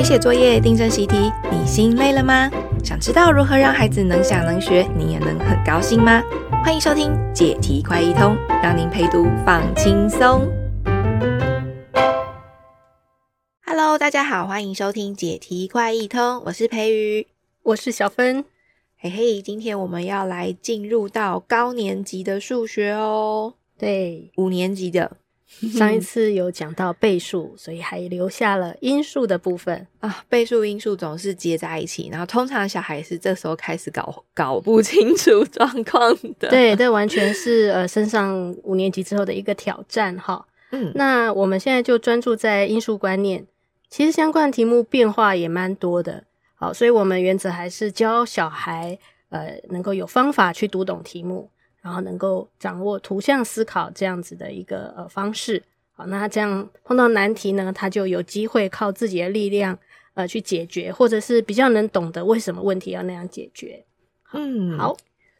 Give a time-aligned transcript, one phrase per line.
[0.00, 2.50] 陪写作业、订正习题，你心累了吗？
[2.82, 6.22] 想知道如何让孩子能想能学，你也能很高兴吗？
[6.64, 10.48] 欢迎收听解题快一通，让您陪读放轻松。
[13.66, 17.26] Hello，大家好，欢迎收听解题快一通，我是培瑜，
[17.64, 18.46] 我是小芬。
[18.96, 23.52] 嘿嘿，今天我们要来进入到高年级的数学哦。
[23.76, 25.18] 对，五年级的。
[25.76, 30.24] 上一次有讲到倍数，所以还留下了因数的部分啊。
[30.28, 36.48] 倍数、因数总是接在一起，然后通常小孩是这时候开始搞搞不清楚状况的。
[36.48, 40.46] 对，这完全是呃升上五年级之后的一个挑战哈。
[40.70, 43.44] 嗯，那我们现在就专注在因数观念，
[43.90, 46.24] 其实相关题目变化也蛮多的。
[46.54, 48.96] 好，所以我们原则还是教小孩
[49.30, 51.50] 呃能够有方法去读懂题目。
[51.82, 55.62] 然后能够掌握图像思考这样子的一个呃方式，
[55.92, 59.78] 好，那这样碰到难题呢，他就有机会靠自己的力量
[60.12, 63.82] 呃去解决，或者是比较能懂得为什么问题要那样解决。
[64.32, 64.94] 嗯，好，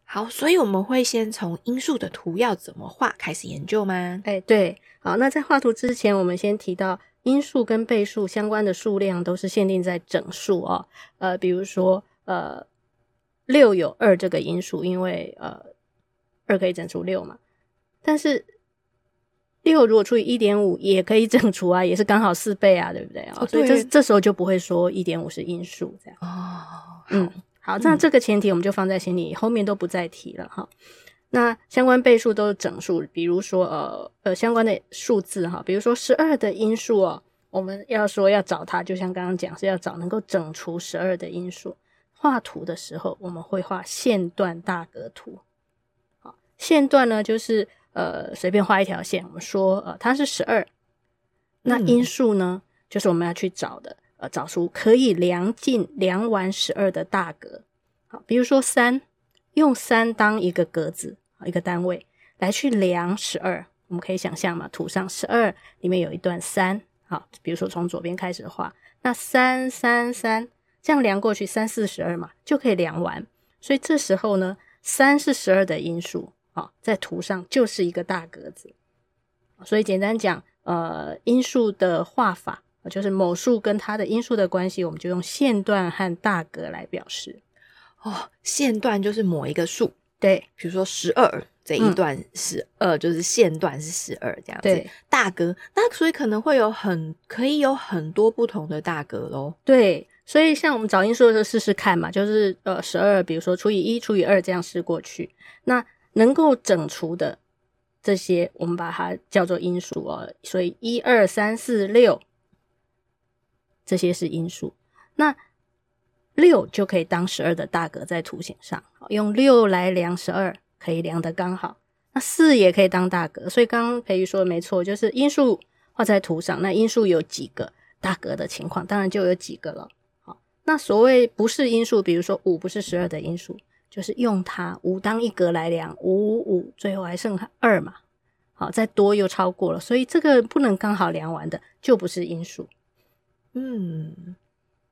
[0.05, 4.23] 好，所以我们会先从因数的图要怎么画开始研究吗？
[4.25, 10.87] 哎，对，好，那在画图之前，我们先提到因数跟倍数相关的数量都是限定在整数哦，
[11.19, 12.67] 呃，比如说呃
[13.45, 15.69] 六有二这个因数，因为呃。
[16.51, 17.39] 二可以整除六嘛？
[18.03, 18.45] 但是
[19.63, 23.37] 六如果除以一点五也可以整除啊， 也是刚好四倍啊，对不对啊？
[23.41, 26.19] 哦，所以这这时候就不会说一点五是因数这样。
[26.21, 30.69] 哦，嗯，好，那这个前提我们就放在心里，后面都不再提了哈。
[31.33, 41.77] 那相关倍数都是整数，比如说呃呃相关的数字哈，比如说十二的因数哦，我们要说要找它，就像刚刚讲是要找能够整除十二的因数。
[42.13, 45.39] 画图的时候我们会画线段大格图。
[46.61, 50.65] 线段呢，就是呃随便画一条线，我们说呃它是十二，
[51.63, 57.63] 那因数呢，就是我们要去找的，呃找出可以量进量完十二的大格。
[58.09, 59.01] 好，比如说三，
[59.55, 62.07] 用三当一个格子，一个单位
[62.39, 70.47] 来去量十二，我们可以想象嘛，图上十二里面有一段三，好，比如说从左边开始画，那三三三
[70.83, 73.27] 这样量过去三四十二嘛，就可以量完。
[73.63, 76.35] 所以这时候呢，三是十二的因数。
[76.61, 78.71] 好，在图上就是一个大格子，
[79.65, 87.41] 所以简单讲，呃，因数的画法就是某数跟它的因数的关系，我们就用线段和大格来表示。
[88.03, 94.69] 哦，线段就是某一个数，对，比如说十二这一段十二，就是线段是十二这样子。
[94.69, 99.55] 对，大格，那所以可能会有很可以有很多不同的大格喽。
[99.65, 105.35] 对，所以像我们找因数的时候试试看嘛，就是呃十二，比如说除以一除以二这样试过去，
[105.65, 105.83] 那。
[106.15, 107.39] 能够整除的
[108.03, 110.33] 这些，我们把它叫做因数哦。
[110.43, 112.21] 所以一二三四六
[113.85, 114.75] 这些是因数，
[115.17, 115.37] 那
[116.35, 121.79] 六就可以当十二的大格在图形上，用六来量十二，可以量得刚好。
[122.13, 125.61] 那四也可以当大格，所以刚刚培瑜说的没错，就是因数
[125.93, 129.89] 画在图上，那因数有几个大格的情况，当然就有几个了。
[130.21, 133.57] 好，那所谓不是因数，比如说五不是十二的因数。
[133.91, 137.97] 就是用它五当一格来量，五五五最后还剩二嘛，
[138.55, 142.69] 好，再多又超过了，所以这个不能刚好量完的就不是因数。
[143.55, 144.37] 嗯，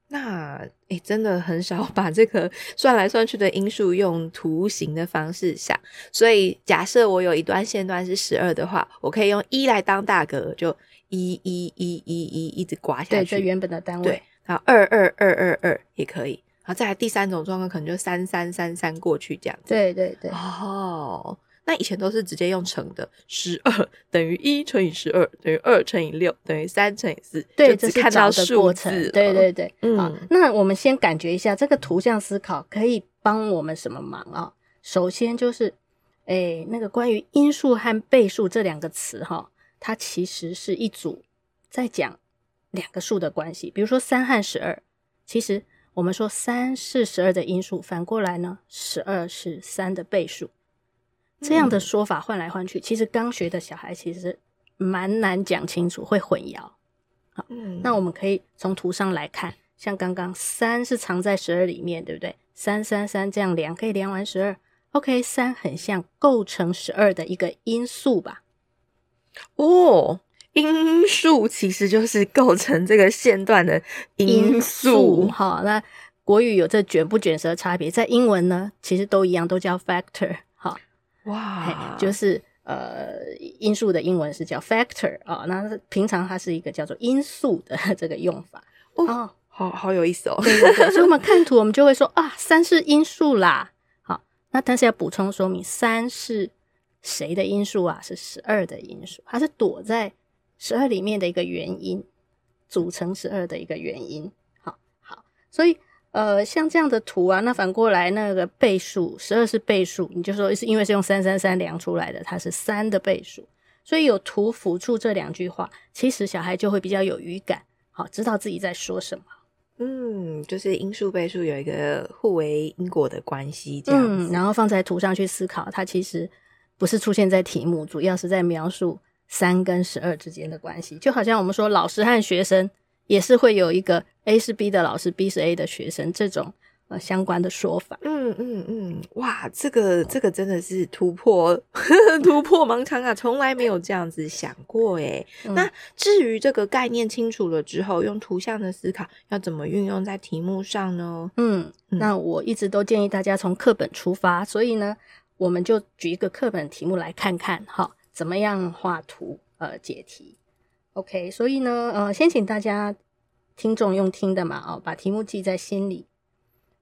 [0.09, 0.57] 那
[0.89, 5.79] 诶、欸、真的很少把这个 算来算去的因数用图形的方式想，
[6.11, 10.77] 所以假设我有一段线段是十二的话，我可以用一来当大格，就
[11.09, 16.43] 一一一一一一直刮下去，对，这原本的单位，对，然后二二二二二也可以。
[16.69, 19.71] 然后再来第三种状况，可能就三三三三过去这样子。
[19.71, 20.31] 对对对。
[20.33, 21.35] 哦，
[21.65, 27.41] 那以前都是直接用乘的，十二 等于一乘以十二等于二乘以六等于三乘以四。
[27.57, 29.11] 对，就只看到数字。
[29.13, 29.75] 对对对。
[29.81, 29.97] 嗯。
[29.97, 34.53] 好，那我们先感觉一下这个图像思考可以帮我们什么忙啊？
[34.83, 35.73] 首先就是，
[36.27, 39.51] 哎，那个关于因数和倍数这两个词哈，
[39.81, 41.25] 它其实是一组
[41.71, 42.21] 在讲
[42.73, 43.71] 两个数的关系。
[43.71, 44.83] 比如说三和十二，
[45.25, 45.63] 其实。
[45.99, 50.49] 我们说三是十二的因数，反过来呢，十二是三的倍数。
[51.41, 54.39] 这样的说法换来换去，嗯、其实刚学的小孩其实
[54.77, 56.61] 蛮难讲清楚，会混淆。
[57.33, 62.37] 好，嗯、那我们可以从图上来看，像刚刚三是藏在十二里面，对不对？
[62.55, 64.57] 三三三这样量可以量完十二。
[64.93, 68.45] OK，三很像构成十二的一个因数吧？
[69.57, 70.21] 哦。
[70.61, 73.81] 因数其实就是构成这个线段的
[74.17, 75.83] 因数，好，那
[76.25, 80.77] 国语有这卷不卷舌差别，在英文呢，其实都一样，都叫 factor，好，
[81.25, 83.15] 哇，就是呃，
[83.59, 88.63] 因数的英文是叫 factor 啊，那平常它是一个叫做因数的这个用法
[88.95, 90.39] 哦，好好有意思哦。
[90.43, 93.73] 对对对， 所以我们看图，我们就会说啊，三是因数啦。
[94.03, 96.51] 好，那但是要补充说明，三是
[97.01, 97.99] 谁的因数啊？
[98.03, 100.13] 是十二的因数，它是躲在
[100.59, 102.05] 十二里面的一个原因，
[102.69, 104.31] 组成十二的一个原因。
[104.61, 105.79] 好好，所以
[106.11, 113.47] 呃，像这样的图啊，那反过来那个倍数，十二是倍数，你就说是因为是用三三三量出来的，它是三的倍数。
[113.85, 119.25] 所以有图辅助这两句话，其实小孩就会比较有语感，好，知道自己在说什么。
[119.79, 124.29] 嗯，就是因数倍数有一个互为因果的关系，这样子。
[124.29, 126.29] 嗯，然后放在图上去思考，它其实
[126.77, 130.99] 不是出现在题目，主要是在描述三跟十二之间的关系。
[130.99, 132.69] 就好像我们说老师和学生
[133.07, 136.53] 也是会有一个 A 是 B 的老师，B 是 A 的学生这种。
[136.91, 141.55] 呃，相关的说法，嗯嗯嗯，哇，这个这个真的是突破
[142.25, 151.31] 突破盲肠啊，从来没有这样子想过诶、嗯、那至于这个概念清楚了之后，用图像的思考要怎么运用在题目上呢？
[151.37, 154.97] 嗯，那我一直都建议大家从课本出发，所以呢，
[155.37, 160.37] 我们就举一个课本题目来看看，哈，怎么样画图呃解题
[160.95, 162.97] ？OK，所以呢，呃，先请大家
[163.55, 166.09] 听众用听的嘛，哦，把题目记在心里。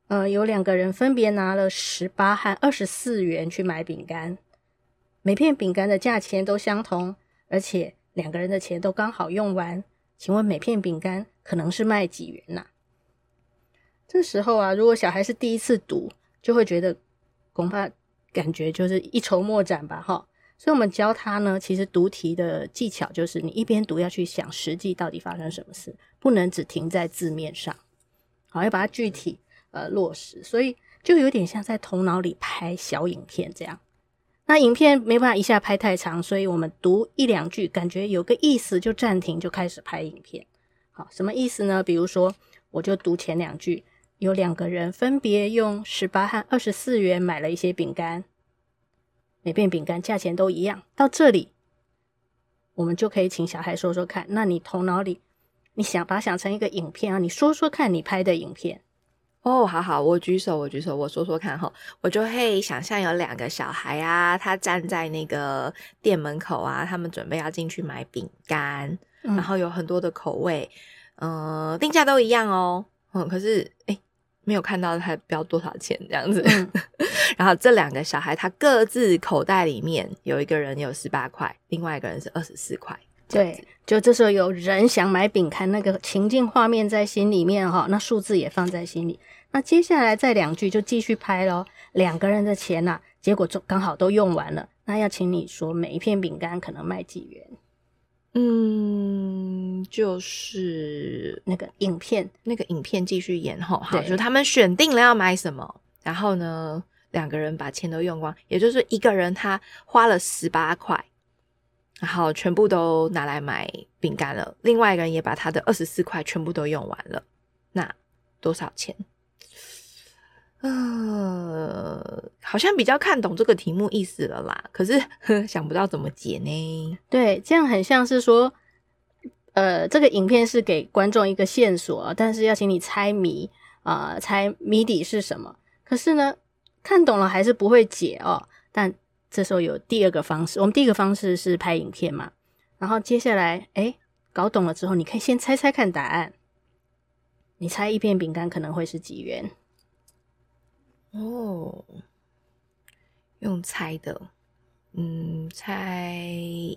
[0.06, 4.38] 呃，有两个人分别拿了十八和二十四元去买饼干，
[5.21, 7.15] 每片饼干的价钱都相同，
[7.49, 9.85] 而且两个人的钱都刚好用完。
[10.17, 12.65] 请问每片饼干可能是卖几元呐？
[14.09, 16.11] 这时候啊，如果小孩是第一次读，
[16.41, 16.97] 就会觉得
[17.53, 17.91] 恐怕
[18.32, 20.27] 感觉就是一筹莫展吧，哈。
[20.58, 27.75] 所以我们教他呢，其实读题的技巧就是你一边读要去想实际到底发生什么事，不能只停在字面上，
[28.49, 29.38] 好，要把它具体。
[29.73, 33.79] 呃，落实，所以就有点像在头脑里拍小影片这样。
[34.47, 40.47] 那影片没办法一下拍太长，所以我们读一两句，感觉有个意思就暂停，就开始拍影片。
[40.93, 41.82] 好，什么意思呢？
[41.82, 42.35] 比如说，
[42.70, 43.85] 我就读前两句，
[44.17, 48.25] 有两个人分别用十八和二十四元买了一些饼干，
[49.46, 50.82] 每片饼干价钱都一样。
[50.96, 51.52] 到这里，
[52.75, 55.20] 我们就可以请小孩说说看，那你头脑里
[55.75, 58.81] 你想把它想成一个影片啊，你说说看你拍的影片。
[59.43, 65.72] 哦，好好，我举手，我举手，我说说看哈，我就会想象有两个小孩啊，他站在那个
[66.02, 70.69] 店门口啊，他们准备要进去买饼干，嗯、然后有很多的口味，
[71.20, 73.96] 嗯、呃，定价都一样哦，嗯，可是诶
[74.46, 76.70] 没有看到他标多少钱这样子，嗯、
[77.37, 82.96] 然后这两个小孩他各自口袋里面有一个人有十八块，另外一个人是二十四块。
[83.28, 89.19] 对，就这时候有人想买饼干，那个情境画面在心里面哈，那数字也放在心里。
[89.50, 94.69] 那接下来再两句就继续拍咯，两个人的钱呐、啊，结果就刚好都用完了。
[94.84, 97.44] 那要请你说每一片饼干可能卖几元？
[98.38, 103.81] 嗯，就是那个影片，那个影片继续演哈。
[103.83, 111.03] 好，就他们选定了要买什么，然后呢，两个人把钱都用光，也就是一个人他花了十八块。
[111.99, 113.67] 然后全部都拿来买
[113.99, 117.23] 饼干了，另外一个人也把他的二十四块全部都用完了，
[117.73, 117.91] 那
[118.39, 118.94] 多少钱？
[120.69, 125.01] 呃，好像比较看懂这个题目意思了啦，可是
[125.47, 126.99] 想不到怎么解呢？
[127.09, 128.53] 对，这样很像是说，
[129.55, 133.51] 呃，这个影片是给观众一个线索，但是要请你猜谜
[133.83, 135.56] 啊，猜谜底是什么？
[135.85, 136.35] 可是呢，
[136.82, 138.94] 看懂了还是不会解哦，但。
[139.29, 142.31] 这时候有第二个方式，我们第一个方式是拍影片嘛，
[142.79, 143.96] 然后接下来，诶，
[144.32, 146.32] 搞懂了之后，你可以先猜猜看答案。
[147.58, 149.51] 你猜一片饼干可能会是几元？
[151.19, 151.85] 哦，
[153.41, 154.20] 用猜的，
[154.93, 156.15] 嗯，猜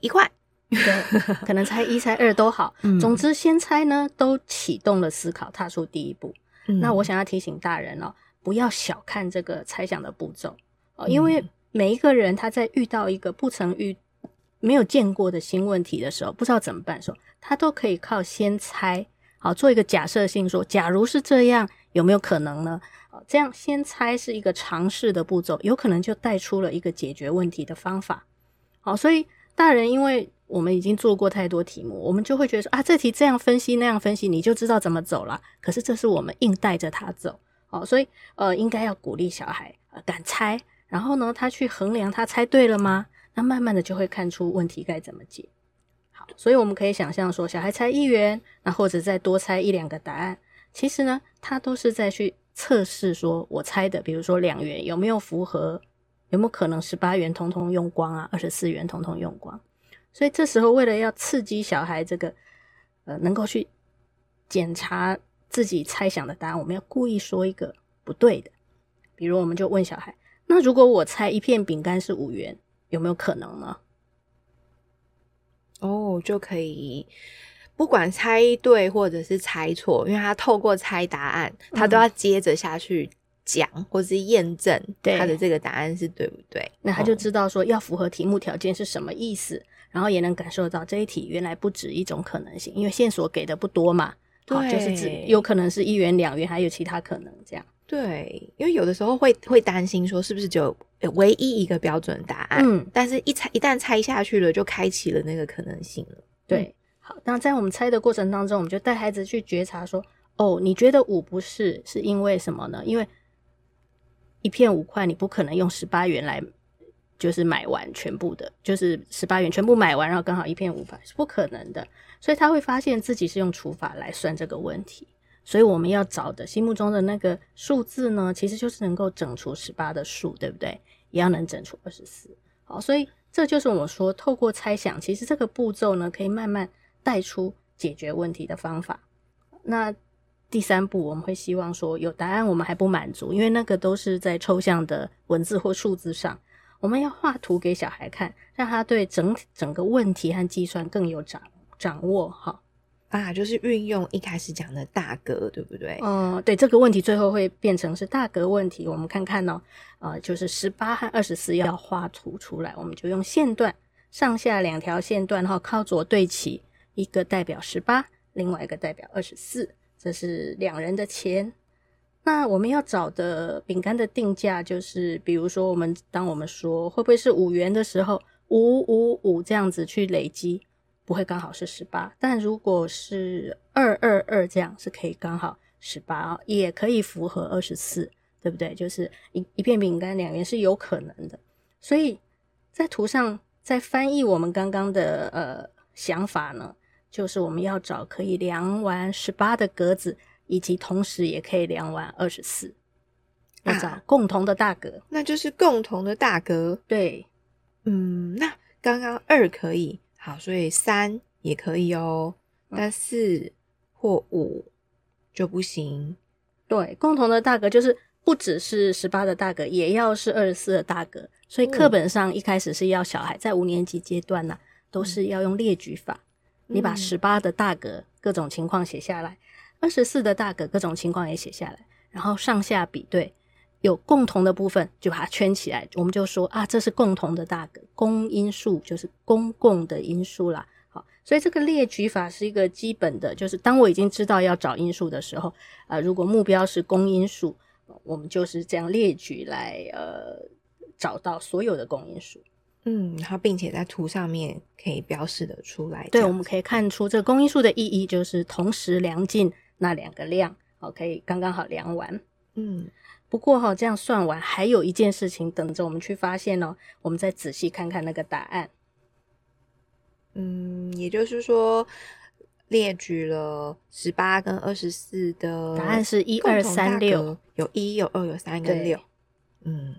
[0.02, 0.30] 一块，
[0.70, 1.04] 对，
[1.46, 2.74] 可能猜一、猜二都好。
[2.84, 6.34] 嗯，总之，先猜呢，都启动了思考，踏出第一步。
[6.68, 10.56] 嗯，那我想要提醒大人哦，不要小看这个猜想的步骤
[10.96, 11.44] 哦，因为。
[11.72, 13.96] 每一个人他在遇到一个不曾遇、
[14.60, 19.06] 没有见过的新问题的时候，不知道怎么办的时候，他都可以靠先猜，
[19.38, 22.82] 好，做一个假设性说，假如是这样，有没有可能呢？
[23.28, 28.26] 这样先猜是一个尝试的步骤，有可能就带出了一个解决问题的方法。
[28.82, 35.42] 好，所以大人因为我们已经做过太多题目，我们就会觉得说啊，这题这样分析那样分析，你就知道怎么走了。
[35.62, 40.60] 可是这是我们硬带着他走，好，所以呃，应该要鼓励小孩呃敢猜。
[40.88, 43.06] 然后呢，他去衡量，他猜对了吗？
[43.36, 45.48] 那慢慢的就会看出问题该怎么解。
[46.12, 50.40] 好，所以我们可以想象说，小孩猜一元，那或者再多猜一两个答案，
[50.74, 55.82] 其实呢，他都是在去测试说，我猜的，比如说两元有没有符合，
[56.28, 59.58] 有没有可能十八元通通用光啊，二十四元通通用光。
[60.12, 62.36] 所以这时候为了要刺激小孩这个，
[63.06, 63.66] 呃，能够去
[64.50, 67.74] 检查自己猜想的答案，我们要故意说一个
[68.04, 68.52] 不对的。
[69.16, 70.14] 比如，我们就问小孩
[70.46, 73.78] ：“那如果我猜一片饼干是五元，有没有可能呢？”
[75.80, 77.08] 哦，就可以
[77.80, 83.10] 不管猜对或者是猜错，因为他透过猜答案，他都要接着下去
[83.46, 86.70] 讲、嗯、或是验证他的这个答案是对不对。
[86.82, 94.14] 那他就知道说要符合题目条件是什么意思，哦、然后也能感受到这一题原来不止一种可能性，因为线索给的不多嘛。
[94.46, 97.66] 对，就是指有可能是一元、两元，还有其他可能这样。
[97.88, 100.76] 对，因为有的时候会会担心说是不是就
[101.14, 106.18] 唯一一个标准答案，嗯，但是一猜一旦猜下去了，就开启了那个可能性了。
[106.46, 106.74] 对，嗯、
[107.10, 112.84] 好，那在我们猜的过程当中，我们就带孩子去觉察说，哦，你觉得五不是，是因为什么呢？
[112.86, 113.08] 因为
[114.44, 116.40] 一片五块，你不可能用十八元来
[117.18, 121.88] 就是买完全部的，就是十八元全部买完，然后刚好一片五块是不可能的，
[122.22, 125.08] 所以他会发现自己是用除法来算这个问题。
[125.44, 130.80] 所以我们要找的心目中的那个数字呢，其实就是能够整除十八的数，对不对？
[131.10, 132.30] 一样能整除二十四。
[132.66, 136.70] 好，所以这就是我们说，透过猜想，其实这个步骤呢，可以慢慢
[137.04, 139.00] 带出解决问题的方法。
[139.64, 139.94] 那
[140.50, 146.40] 第三步，我们会希望说，有答案我们还不满足，因为那个都是在抽象的文字或数字上，
[146.80, 151.42] 我们要画图给小孩看，让他对整整个问题和计算更有掌
[151.78, 152.30] 掌握。
[152.30, 152.60] 哈。
[153.10, 155.98] 啊，就是运用一开始讲的大格，对不对？
[156.04, 158.88] 嗯，对，这个问题最后会变成是大格问题。
[158.88, 159.60] 我们看看哦，
[159.98, 163.74] 呃，就是十八和二十四要画图出来，我们就用线段
[164.12, 166.62] 上下两条线段，然后靠左对齐，
[167.02, 171.54] 一个代表十八，另外一个代表二十四，这是两人的钱。
[172.24, 180.62] 那我们要找的饼干的定价，就是比如说，我们当我们说会不会是五元的时候，五五五这样子去累积。
[181.06, 188.76] 不会刚好是十八，但如果是二二二这样是可以刚好十八，也可以符合二十四，对不对？
[188.76, 191.40] 就是一一片饼干两元是有可能的。
[191.82, 192.20] 所以
[192.72, 196.76] 在图上再翻译我们刚刚的呃想法呢，
[197.12, 202.74] 就是我们要找可以量完十八的格子，以及同时也可以量完二十四，
[203.64, 206.80] 要找共同的大格，啊，那就是共同的大格。
[206.88, 207.26] 对，
[207.86, 210.00] 嗯，那刚刚二可以。
[210.18, 212.36] 好，所以三也可以哦，
[212.70, 213.52] 但四
[213.94, 214.72] 或五
[215.34, 216.16] 就不行。
[216.68, 221.28] 对，共同的大格就是不只是十八的大格，也要是二十四的大格。
[221.48, 224.62] 所以课本上一开始是要小孩在五年级阶段呢、啊，
[224.92, 226.20] 都是要用列举法。
[226.70, 229.38] 嗯、你把十八的大格各种情况写下来，
[229.82, 233.34] 二十四的大格各种情况也写下来，然后上下比对。
[233.82, 240.68] 有共同的部分就把它圈起来，我们就说啊，这是共同的大格，公因数就是公共的因数啦。
[240.90, 245.48] 好，所以这个列举法是一个基本的，就是当我已经知道要找因数的时候，
[245.88, 247.56] 啊、呃，如果目标是公因数，
[248.04, 250.36] 我们就是这样列举来呃
[250.98, 252.42] 找到所有的公因数。
[252.90, 256.08] 嗯，然后并且在图上面可以标示的出来。
[256.12, 262.20] 对，我们可以看出这个公因数的意义就是同时量进那两个量，好，可以刚刚好量完。
[262.56, 262.90] 嗯。
[263.30, 266.76] 不过哈，这样算完还有一件事情等着我们去发现哦。
[267.04, 268.68] 我们再仔细看看那个答案。
[270.34, 271.86] 嗯，也就是说，
[272.70, 279.00] 列举了十八跟二十四的答案是一二三六，有一有二有三跟六。
[279.62, 279.96] 嗯，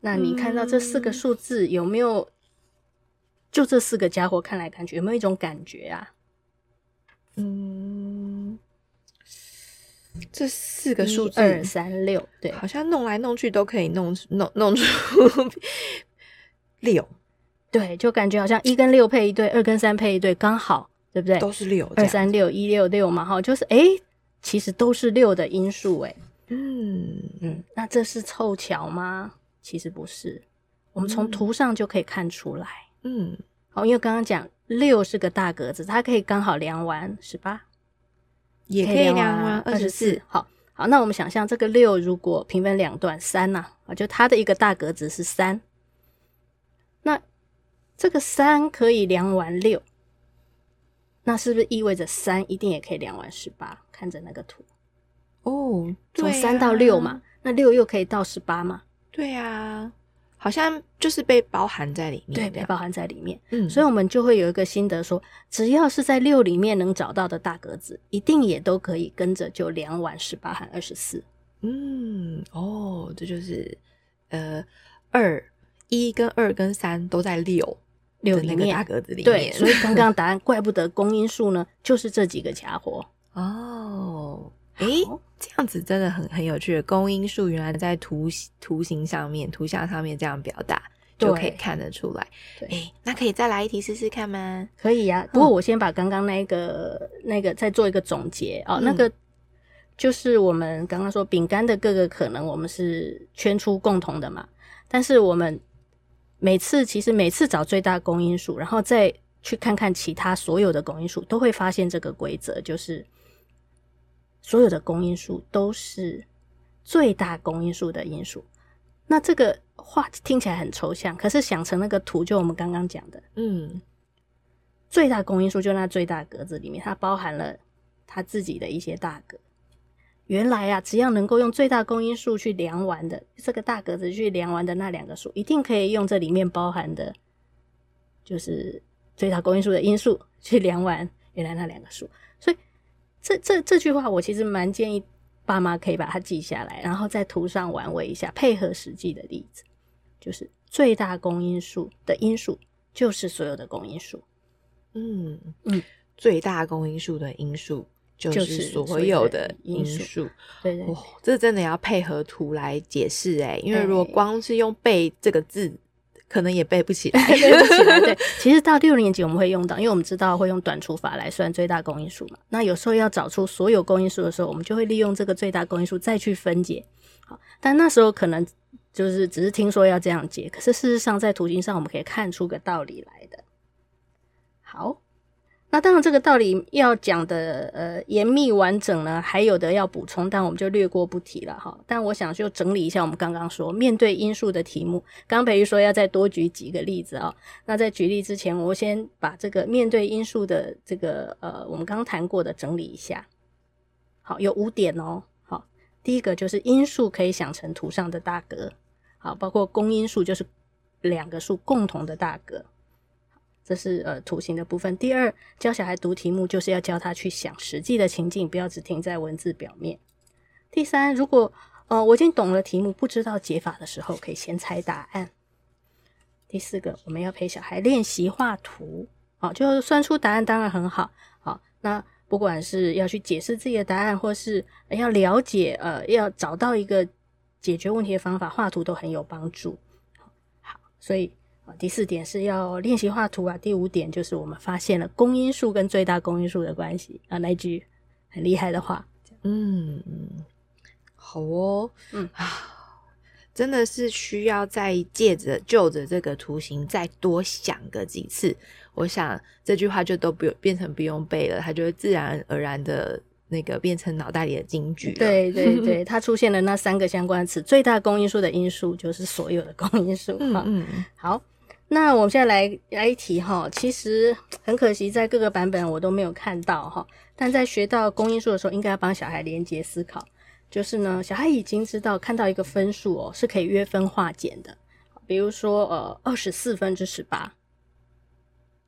[0.00, 2.28] 那你看到这四个数字有没有？
[3.52, 6.12] 就这四个家伙看来看去，有没有一种感觉啊？
[7.36, 8.58] 嗯。
[10.32, 14.84] 这四个数字二三六，对，好像弄来弄去都可以弄弄弄出
[16.80, 17.08] 六，
[17.70, 21.38] 对，就感觉好像一跟六配一对，二跟三配一对，刚好，对不对？
[21.38, 24.02] 都是六，二三六一六六嘛，哈，就是诶，
[24.42, 26.16] 其实都是六的因数，诶，
[26.48, 29.32] 嗯嗯，那这是凑巧吗？
[29.62, 30.42] 其实不是，
[30.92, 32.66] 我们从图上就可以看出来，
[33.02, 33.36] 嗯，
[33.70, 37.62] 好，因为刚刚讲六是个大格子，它可以刚好量完十八。
[38.66, 40.22] 也可以量完二十四。
[40.28, 45.60] 好好，那我们想象这个六如果平分两段，三呐啊，就它的一个大格子是三。
[47.02, 47.20] 那
[47.96, 49.82] 这个三可以量完六，
[51.24, 53.82] 那是不是意味着三一定也可以量完十八？
[53.90, 54.62] 看着那个图
[55.42, 58.84] 哦，从三到六嘛，那六又可以到十八嘛？
[59.10, 59.90] 对呀。
[60.42, 63.38] 好像就是被包含在里面，对，被包含在里面。
[63.50, 71.22] 嗯，所以我们就会有一个心得说，只要是在六里面能找到的大格子，一定也都可以跟着就两碗十八和二十四。
[71.60, 73.76] 嗯，哦，这就是
[74.30, 74.64] 呃，
[75.10, 75.44] 二
[75.90, 77.76] 一跟二跟三都在六
[78.20, 79.24] 六里面大格子里面。
[79.24, 83.04] 对，所以刚刚答案怪不得公因数呢，就是这几个家伙。
[83.34, 84.50] 哦，
[84.80, 85.04] 诶，
[85.38, 86.80] 这样子真的很很有趣。
[86.82, 88.28] 公因数原来在图
[88.60, 90.82] 图形上面、图像上面这样表达，
[91.18, 92.26] 就可以看得出来。
[92.58, 94.68] 对，诶，那可以再来一题试试看吗？
[94.76, 95.28] 可以呀、啊。
[95.32, 98.80] 不过我先把刚刚那个、嗯、那个再做一个总结哦。
[98.80, 99.10] 那个
[99.96, 104.48] 就是我们刚刚说饼干的各个可能，我们是圈出共同的嘛。
[104.88, 105.60] 但是我们
[106.38, 113.04] 每次其实每次找最大公因数，然后再去看看其他所有的公因数，都会发现这个规则，就是。
[114.42, 116.24] 所有的公因数都是
[116.82, 118.44] 最大公因数的因数。
[119.06, 123.80] 那这个话听起来很抽象，可是想成那个图，就我们刚刚讲的，嗯，
[124.88, 127.56] 最大公因数就那最大格子里面，它包含了
[128.06, 129.36] 它自己的一些大格。
[130.26, 137.12] 原来啊，只要能够用最大公因数去量完的这个大格子去量完的那两个数，一定可以用这里面包含的，
[138.22, 138.80] 就是
[139.16, 142.08] 最大公因数的因数去量完原来那两个数。
[143.22, 145.02] 这这这句话，我其实蛮建议
[145.44, 149.62] 爸妈可以把它记下来，然后在图上玩味一下，配合实际的例子，
[150.20, 152.58] 就是最大公因数的因数
[152.94, 154.22] 就是所有的公因数。
[154.94, 155.82] 嗯嗯，
[156.16, 157.86] 最大公因数的因数
[158.16, 160.28] 就是所有的因数。
[160.62, 165.72] 对对，哦，这真的要配合图来解释哎，因为如果光是用背这个字。
[166.30, 168.00] 可能也背不起来， 背不起来。
[168.00, 172.38] 对， 其实到六年级我们会用到，因为我们知道会用短除法来算最大公因数嘛。
[172.48, 176.84] 那有时候要找出所有公因数的时候，我们就会利用这个最大公因数再去分解。
[177.26, 178.46] 好，但那时候可能
[178.92, 183.42] 就是只是听说要这样解，可是事实上在图形上我们可以看出个道理来的。
[184.62, 185.00] 好。
[185.72, 191.78] 那当然，这个道理要讲的呃严密完整呢，还有的要补充，但我们就略过不提了哈。
[191.86, 197.32] 但我想就整理一下，我们刚刚说面对因数的题目，刚培育说要再多举几个例子啊。
[197.66, 203.28] 那在举例之前，我先把这个面对因数的这个呃我们刚刚谈过的整理一下。
[204.22, 205.22] 好，有五点哦。
[205.42, 205.64] 好，
[206.02, 208.72] 第一个就是因数可以想成图上的大格，
[209.18, 210.44] 好，包括公因数就是
[211.02, 212.64] 两个数共同的大格。
[213.70, 214.96] 这是呃图形的部分。
[214.96, 219.96] 第二，教小孩读题目就是要教他去想实际的情境，不要只停在文字表面。
[220.72, 221.52] 第三，如果
[221.86, 225.30] 呃我已经懂了题目，不知道解法的时候，可以先猜答案。
[226.48, 229.06] 第四个，我们要陪小孩练习画图，
[229.38, 237.06] 好，就算出答案当然很好，好，那不管是要去解释自己的答案，或是要了解呃要找到一个
[237.60, 239.78] 解决问题的方法，画图都很有帮助。
[240.60, 241.32] 好，所以。
[241.78, 243.56] 第四点是要练习画图啊。
[243.58, 247.82] 第五点就是我们发现了公因数跟最大公因数的关系啊，那句
[248.28, 249.06] 很厉害的话。
[249.42, 250.02] 嗯，
[251.16, 252.46] 好哦，嗯啊，
[253.54, 258.54] 真的是需要再借着就着这个图形再多想个几次，
[258.94, 265.12] 我想这句话就都不用变成不用背了，它就会自然而然的那个变成脑袋里的金句。
[265.12, 270.36] 对对对， 它出现了那三个相关词，最大公因数的因数就是所有的公因数。
[270.38, 271.42] 嗯嗯，好。
[271.92, 277.04] 那我们现在来来一题哈，其实很可惜，在各个版本我都没有看到哈。
[277.34, 280.24] 但在学到公因数的时候，应该要帮小孩连接思考。
[280.70, 284.78] 就是呢，小孩已经知道看到一个分数哦，是可以约分化简的。
[285.26, 287.52] 比如说呃，二十四分之十八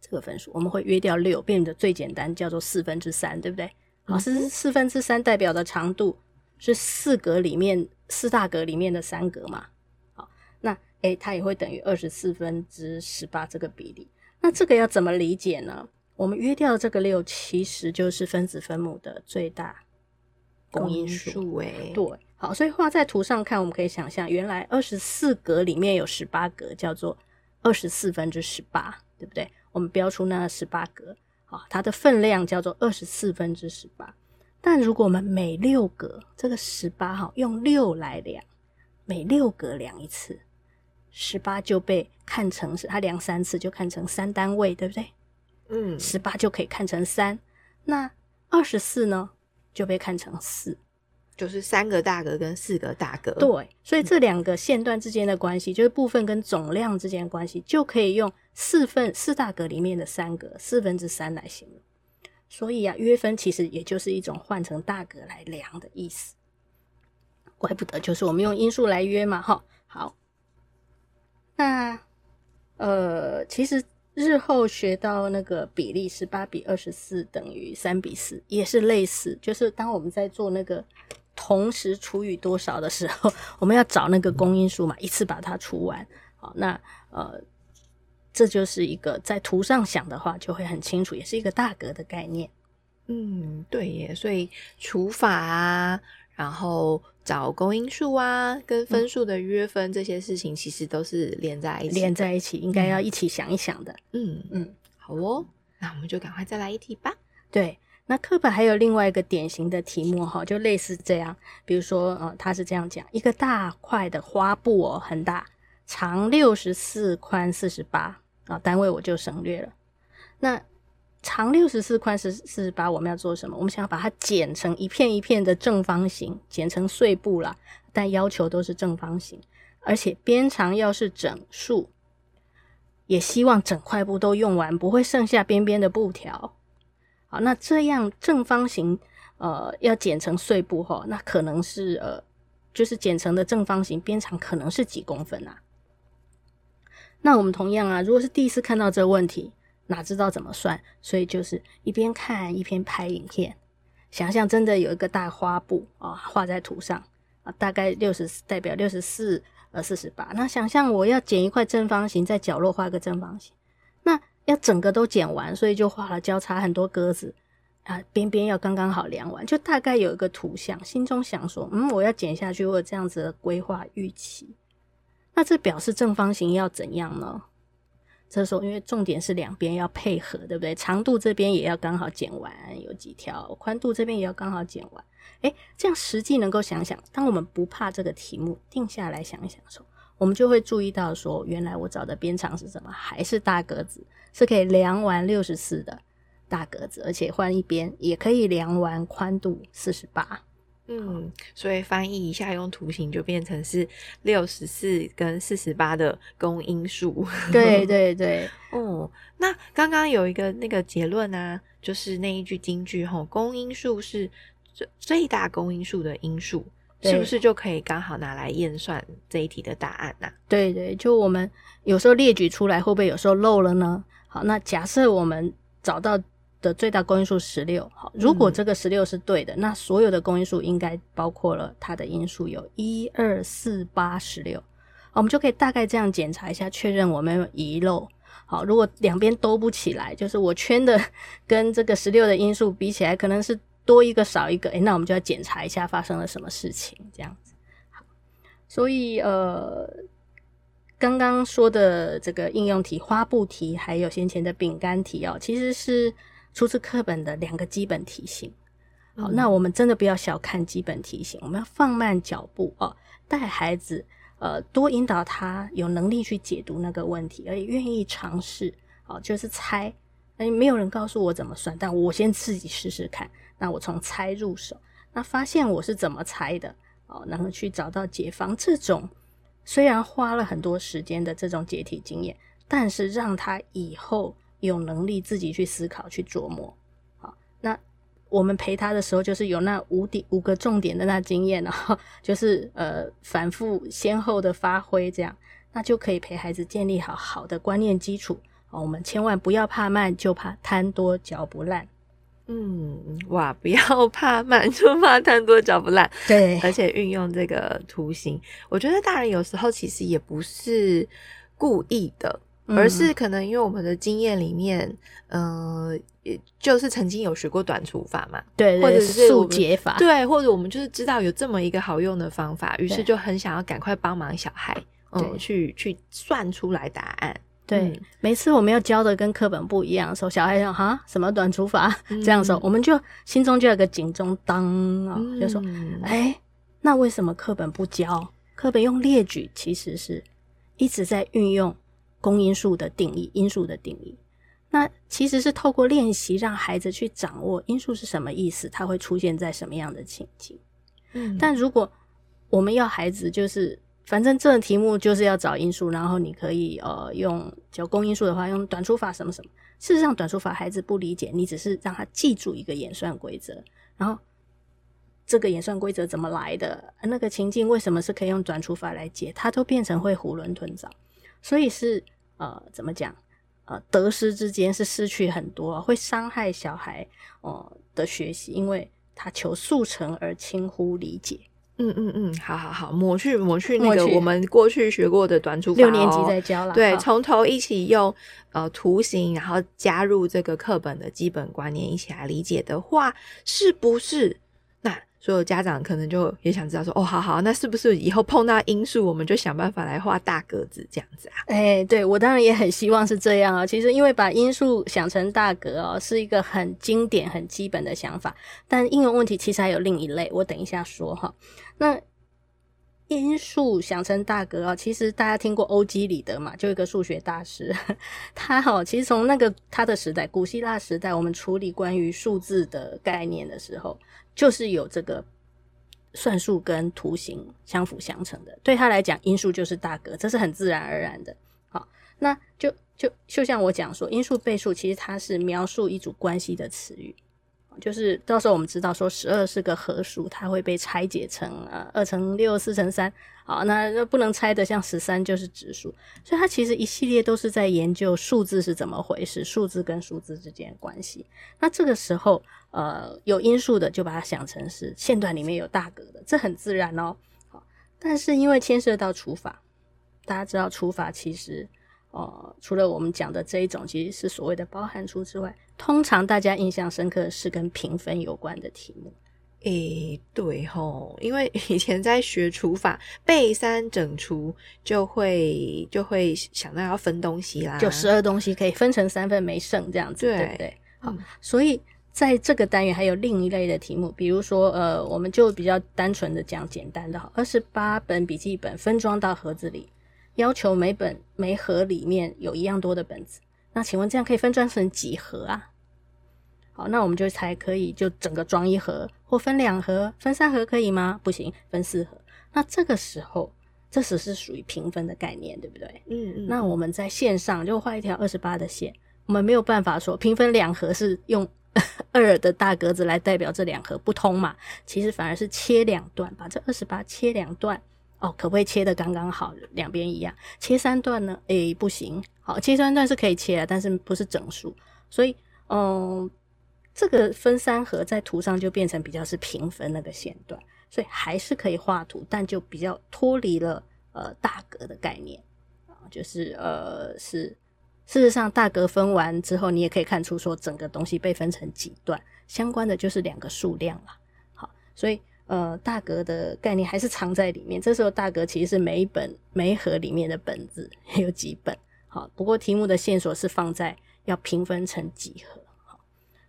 [0.01, 3.69] 这个分数，我们会约掉六，变得最简单，叫做四分之三，对不对？
[4.05, 6.17] 好，是四分之三代表的长度
[6.57, 9.67] 是四格里面四大格里面的三格嘛。
[11.03, 14.09] 诶，它也会等于二十四分之十八这个比例。
[14.41, 15.89] 那这个要怎么理解呢？
[16.17, 19.77] 我们约掉这个六，其实就是分子分母的最大
[20.71, 21.57] 公因数。
[21.59, 27.17] 诶，对，好，所以画在图上看，我们可以想象，原来二十四格里面有十八格，叫做
[27.63, 29.51] 二十四分之十八，对不对？
[29.73, 34.15] 我们标出那十八格，好，它的分量叫做二十四分之十八。
[34.61, 38.45] 但如果我们每六格这个十八号用六来量，
[39.05, 40.39] 每六格量一次。
[41.15, 45.07] 十八就被看成是，它量三次就看成三单位，对不对？
[45.69, 47.39] 嗯，十八就可以看成三。
[47.85, 48.11] 那
[48.49, 49.31] 二十四呢，
[49.75, 50.77] 就被看成四，
[51.37, 53.33] 就是三个大格跟四个大格。
[53.33, 61.79] 对，所以这两个线段之间的关系，就是部分跟总量之间的关系，就可以用四分四大格里面的三格四分之三来形容。
[62.49, 66.35] 所以啊，约分其实也就是一种换成大格来量的意思。
[67.59, 70.17] 怪不得，就是我们用因数来约嘛，哈，好。
[71.63, 71.99] 那，
[72.77, 73.83] 呃，其实
[74.15, 79.39] 日后学到那个比例是八比二十四等于三比四，也是类似。
[79.41, 80.85] 就是当我们在做那个
[81.37, 86.05] 同时除以多少的时候，我们要找那个公因数嘛，一次把它除完。
[86.37, 86.79] 好，那
[87.11, 87.41] 呃，
[88.33, 92.51] 这就是一个在图上想的话就会很清楚，也是一个大格的概念。
[93.07, 96.01] 嗯，对耶，所以除法啊，
[96.43, 103.95] 然后找公因数啊，跟分数的约分、嗯、这些事情，其实都是连在一起，连在一起，应该要一起想一想的。
[104.11, 105.47] 嗯嗯，好哦，
[105.79, 107.15] 那我们就赶快再来一题吧。
[107.49, 115.47] 对，那课本还有另外一个典型的题目哈，就类似这样，比如说呃，他是这样讲：一个大块的花布哦，很大，
[115.87, 119.73] 长六十四，宽四十八啊，单位我就省略了。
[120.41, 120.61] 那
[121.23, 123.57] 长六十四，宽四四十八，我们要做什么？
[123.57, 127.57] 我们想要把它剪成一片一片的正方形，剪成碎布啦。
[127.93, 129.41] 但要求都是正方形，
[129.83, 131.89] 而且边长要是整数，
[133.07, 136.55] 也希望整块布都用完，不会剩下边边的布条。
[137.29, 138.99] 好，那这样正方形，
[139.39, 142.21] 呃，要剪成碎布哈，那可能是呃，
[142.75, 145.63] 就是剪成的正方形边长可能是几公分啊？
[147.21, 149.53] 那我们同样啊，如果是第一次看到这个问题。
[149.93, 150.81] 哪知道怎么算？
[151.03, 153.55] 所以就是一边看一边拍影片，
[154.11, 157.03] 想象真的有一个大花布啊，画在图上
[157.45, 160.31] 啊，大概六十四代表六十四呃四十八。
[160.35, 163.53] 那想象我要剪一块正方形，在角落画个正方形，
[164.03, 167.35] 那要整个都剪完，所以就画了交叉很多格子
[167.85, 174.49] 啊，边边要刚刚好量完，就大概有一个图像，心中想说，嗯，我要剪下去，我有这样子的规划预期。
[175.35, 177.43] 那这表示正方形要怎样呢？
[178.33, 180.75] 这时候，因为重点是两边要配合，对不对？
[180.75, 182.51] 长度这边也要刚好剪完，
[182.83, 185.05] 有几条；宽度这边也要刚好剪完。
[185.43, 189.85] 诶，这样实际能够想想，当我们不怕这个题目定下来想一想的时候，
[190.17, 192.91] 我们就会注意到说，原来我找的边长是什么？
[192.91, 196.01] 还是大格子，是可以量完六十四的
[196.49, 200.43] 大格子，而且换一边也可以量完宽度四十八。
[200.89, 203.89] 嗯，所以翻译一下，用图形就变成是
[204.23, 207.27] 六十四跟四十八的公因数。
[207.53, 214.29] 对对 对，哦、嗯，那刚刚有一个那个结论啊，就是那一句金句吼，公因数是
[214.75, 216.67] 最最大公因数的因数，
[217.01, 220.35] 是不是就可以刚好拿来验算这一题的答案呢、啊？
[220.49, 221.49] 对对，就我们
[221.85, 224.05] 有时候列举出来，会不会有时候漏了呢？
[224.27, 226.21] 好，那假设我们找到。
[226.63, 234.63] 的最大公因数十六，好，如果这个十六是对的，嗯，那所有的公因数应该包括了它的因数有一二四八十六，
[235.13, 238.09] 我们就可以大概这样检查一下，确认我们有遗漏。
[238.47, 240.99] 好，如果两边都不起来，就是我圈的
[241.47, 247.55] 跟这个十六的因数比起来，可能是多一个少一个，诶，那我们就要检查一下发生了什么事情，这样子。
[247.91, 248.05] 好，
[248.69, 249.89] 所以呃，
[250.99, 256.15] 刚刚说的这个应用题、花布题，还有先前的饼干题哦，其实是。
[256.55, 258.53] 出自课本的两个基本题型，
[259.17, 262.95] 好，那我们真的不要小看基本题型，我们要放慢脚步哦，
[263.27, 264.05] 带孩子，
[264.39, 268.73] 呃，多引导他有能力去解读那个问题，而且愿意尝试，
[269.07, 269.93] 哦，就是猜，
[270.37, 274.77] 哎，没有人告诉我怎么算，但我先自己试试看，那我从猜入手，
[275.13, 276.75] 那发现我是怎么猜的，
[277.07, 279.09] 哦，然后去找到解方，这种
[279.65, 282.37] 虽然花了很多时间的这种解题经验，
[282.69, 284.37] 但是让他以后。
[284.63, 286.73] 有能力自己去思考、去琢磨，
[287.19, 287.77] 好，那
[288.29, 295.37] 我们陪他的时候，就是有那五点五个重点的那经验，然 后就是呃反复先后的发挥，这样
[295.73, 298.39] 那就可以陪孩子建立好好的观念基础。
[298.71, 301.87] 我们千万不要怕慢，就怕贪多嚼不烂。
[302.47, 306.09] 嗯，哇，不要怕慢，就怕贪多嚼不烂。
[306.29, 311.07] 对，而且运用这个图形，我觉得大人有时候其实也不是
[311.59, 312.41] 故意的。
[312.67, 314.89] 而是可能因为我们的经验里面，
[315.29, 324.77] 嗯、呃，也就是曾经有学过短除法嘛，对，对，或者是速解法，对，或者我们就是知道有这么一个好用的方法，于是就很想要赶快帮忙小孩，
[325.11, 327.35] 嗯，去去算出来答案。
[327.67, 334.65] 对，嗯、每次我们要教的跟课本不一样的时候，小孩说哈什么短除法、嗯、 这样说，我们就心中就有个警钟当
[335.07, 335.63] 啊、嗯，就说
[336.03, 336.35] 哎，
[336.81, 338.33] 那为什么课本不教？
[338.55, 340.23] 课本用列举，其实是
[340.77, 341.75] 一直在运用。
[342.23, 344.17] 公因数的定义，因数的定义，
[344.71, 350.59] 那其实是透过练习让孩子去掌握因数是什么意思，它会出现在什么样的情境。
[351.13, 351.93] 嗯，但如果
[352.49, 359.51] 我们要孩子就是，反正这个题目就是要找因数，然后你可以呃用叫公因数的话，用短除法什么什么。
[359.79, 363.63] 事实上，短除法孩子不理解，你只是让他记住一个演算规则，
[363.97, 364.17] 然后
[365.27, 370.89] 这个演算规则怎么来的，那个情境为什么是可以用短除法来解，他都变成会囫囵吞枣。
[371.43, 372.03] 所以是
[372.39, 373.15] 呃，怎么讲？
[373.65, 377.07] 呃，得失之间是失去很多，会伤害小孩
[377.43, 381.39] 哦、呃、的学习，因为他求速成而轻忽理解。
[381.79, 386.75] 嗯嗯嗯，好好好，抹去抹去那个我们过去学过的短处法、哦，六年级在教了。
[386.75, 388.15] 对，从头一起用
[388.51, 394.39] 呃图形，然后加入这个课本的基本观念，一起来理解的话，是不是？
[395.25, 401.47] 所有家长可能就也想知道说，哦，好好，那是不是以后碰到因数，我们就想办法来画大格子这样子啊？
[401.47, 403.65] 哎、欸，对，我当然也很希望是这样啊。
[403.65, 408.35] 其实，因为把因数想成大格哦，是一个很经典、很基本的想法。
[408.67, 411.33] 但应用问题其实还有另一类，我等一下说哈。
[411.79, 411.97] 那
[413.07, 416.57] 因数想成大格啊，其实大家听过欧几里得嘛？
[416.57, 417.73] 就一个数学大师，
[418.35, 423.97] 他哈，其实从那个他的时代，古希腊时代，我们处理关于数字的概念的时候。
[424.35, 425.25] 就是有这个
[426.15, 431.35] 算术跟图形相辅相成的，对他来讲，因数就是大哥，这是很自然而然的。
[431.69, 437.15] 好，那就就就像我讲说，因数倍数其实它是描述一组关系的词语，
[437.81, 443.13] 就是到时候我们知道说十二是个合数，它会被拆解成呃二乘六、四乘三，
[443.45, 451.27] 好，那不能拆的像十三就是质数，所以它其实一系列都是在研究数字是怎么回事，数字跟数字之间的关系。
[451.61, 452.43] 那这个时候。
[452.73, 457.15] 呃，有因数的就把它想成是线段里面有大格的，这很自然哦。
[457.49, 457.63] 好，
[457.99, 459.61] 但是因为牵涉到除法，
[460.25, 461.69] 大家知道除法其实，
[462.13, 469.13] 呃，除了我们讲的这一种，其实是所谓的包含除之外，通常大家印象深刻是跟评分有关的题目。
[469.65, 480.79] 诶、欸，对吼，因为以前在学除法，背三整除就会就会想到要分东西啦，就十二东西可以分成三份没剩这样子，对，对不对？
[481.01, 481.81] 好，嗯、所以。
[482.15, 489.89] 在这个单元还有另一类的题目，比如说，呃，我们就比较单纯的讲简单的哈，二十八本笔记本分装到盒子里，
[490.37, 493.41] 要求每本每盒里面有一样多的本子，
[493.73, 495.71] 那请问这样可以分装成几盒啊？
[496.73, 501.21] 好，那我们就才可以就整个装一盒，或分两盒、分三盒可以吗？
[501.23, 502.19] 不行，分四盒。
[502.53, 503.53] 那这个时候，
[503.91, 506.03] 这只是属于平分的概念，对不对？
[506.09, 506.47] 嗯嗯。
[506.47, 508.95] 那我们在线上就画一条二十八的线，
[509.27, 511.47] 我们没有办法说平分两盒是用。
[512.13, 514.55] 二的大格子来代表这两盒不通嘛？
[514.85, 517.81] 其实反而是切两段，把这二十八切两段
[518.23, 520.33] 哦，可不可以切的刚刚好，两边一样？
[520.61, 521.37] 切三段呢？
[521.49, 522.23] 诶，不行。
[522.41, 524.75] 好，切三段是可以切啊，但是不是整数。
[525.11, 525.37] 所以，
[525.69, 526.31] 嗯，
[526.95, 533.83] 这个分三盒在图上就变成比较是平分那个线段，所以还是可以画图，但就比较脱离了
[534.13, 535.43] 呃大格的概念
[535.89, 537.59] 啊，就是呃是。
[538.05, 544.07] 事实上，大格分完之后，你也可以看出说整个东西被分成几段，相关的就是两个数量了。
[544.55, 547.81] 好，所以呃，大格的概念还是藏在里面。
[547.81, 551.77] 这时候大格其实是每一本每一盒里面的本子有几本。
[552.07, 555.61] 好，不过题目的线索是放在要平分成几盒。
[555.85, 556.01] 好，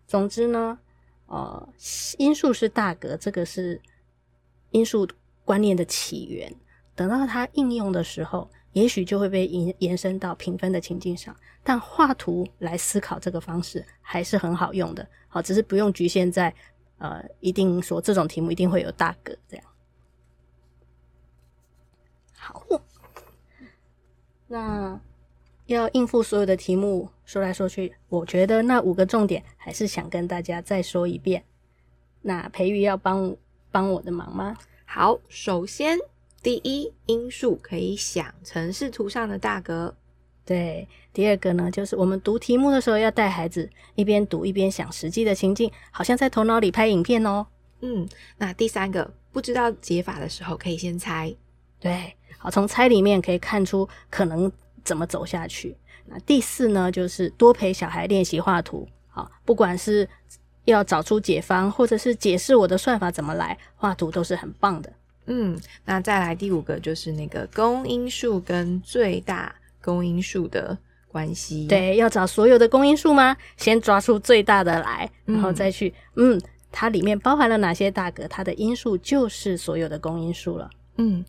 [0.07, 0.77] 总之呢，
[1.25, 1.69] 呃，
[2.17, 3.81] 因数是大格，这个是
[4.71, 5.07] 因数
[5.43, 6.53] 观念的起源。
[6.95, 8.49] 等到它应用的时候。
[8.73, 15.07] 也许就会被延延伸到平分的情境上，但画图来思考这个方式还是很好用的。
[15.27, 16.51] 好，只是不用局限在
[16.97, 19.65] 呃，一定说这种题目一定会有大格这样。
[22.37, 22.65] 好，
[24.47, 24.99] 那
[25.65, 31.43] 要应付所有的题目，说来说去，我觉得那五个重点还是想跟大家再说一遍。
[32.21, 33.35] 那培育要帮
[33.71, 34.57] 帮我的忙吗？
[34.85, 35.99] 好，首先。
[36.41, 39.95] 第一，因数可以想成是图上的大格。
[40.45, 47.45] 对，第二个呢，就是我们读题目的时候要带孩子一边读一边想实际的情境，好像在头脑里拍影片哦。
[47.81, 51.33] 嗯，那第三个，不知道解法的时候可以先猜。
[51.79, 54.51] 对，好，从猜里面可以看出可能
[54.83, 55.75] 怎么走下去。
[56.05, 58.87] 那第四呢，就是多陪小孩练习画图。
[59.07, 60.07] 好，不管是
[60.65, 64.91] 要找出解方，或者是解释我的算法怎么来，画图都是很棒的。
[65.27, 70.77] 嗯，那再来第五个就是那个公因数跟最大公因数的
[71.09, 71.67] 关系。
[71.67, 73.35] 对，要找所有的公因数吗？
[73.57, 76.41] 先抓出最大的来，然后再去，嗯，嗯，
[76.71, 78.27] 它里面包含了哪些大格？
[78.27, 80.69] 它的因数就是所有的公因数了。
[80.97, 81.23] 嗯，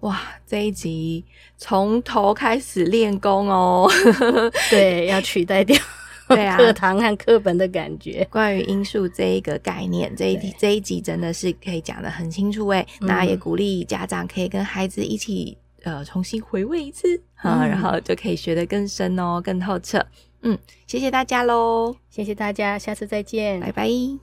[0.00, 1.24] 哇，这一集
[1.56, 3.90] 从头开始练功哦。
[4.70, 5.76] 对，要取代掉。
[6.26, 8.26] 对啊，课堂和课本的感觉。
[8.30, 12.86] 关于因数这一个概念，这一题这一集真的是可以讲的很清楚诶。
[13.00, 20.04] 那也鼓励家长可以跟孩子一起呃重新回味一次啊，嗯、然后就可以学得更深哦，更透彻。
[20.42, 24.18] 嗯，谢谢大家喽，谢谢大家，下次再见，拜拜。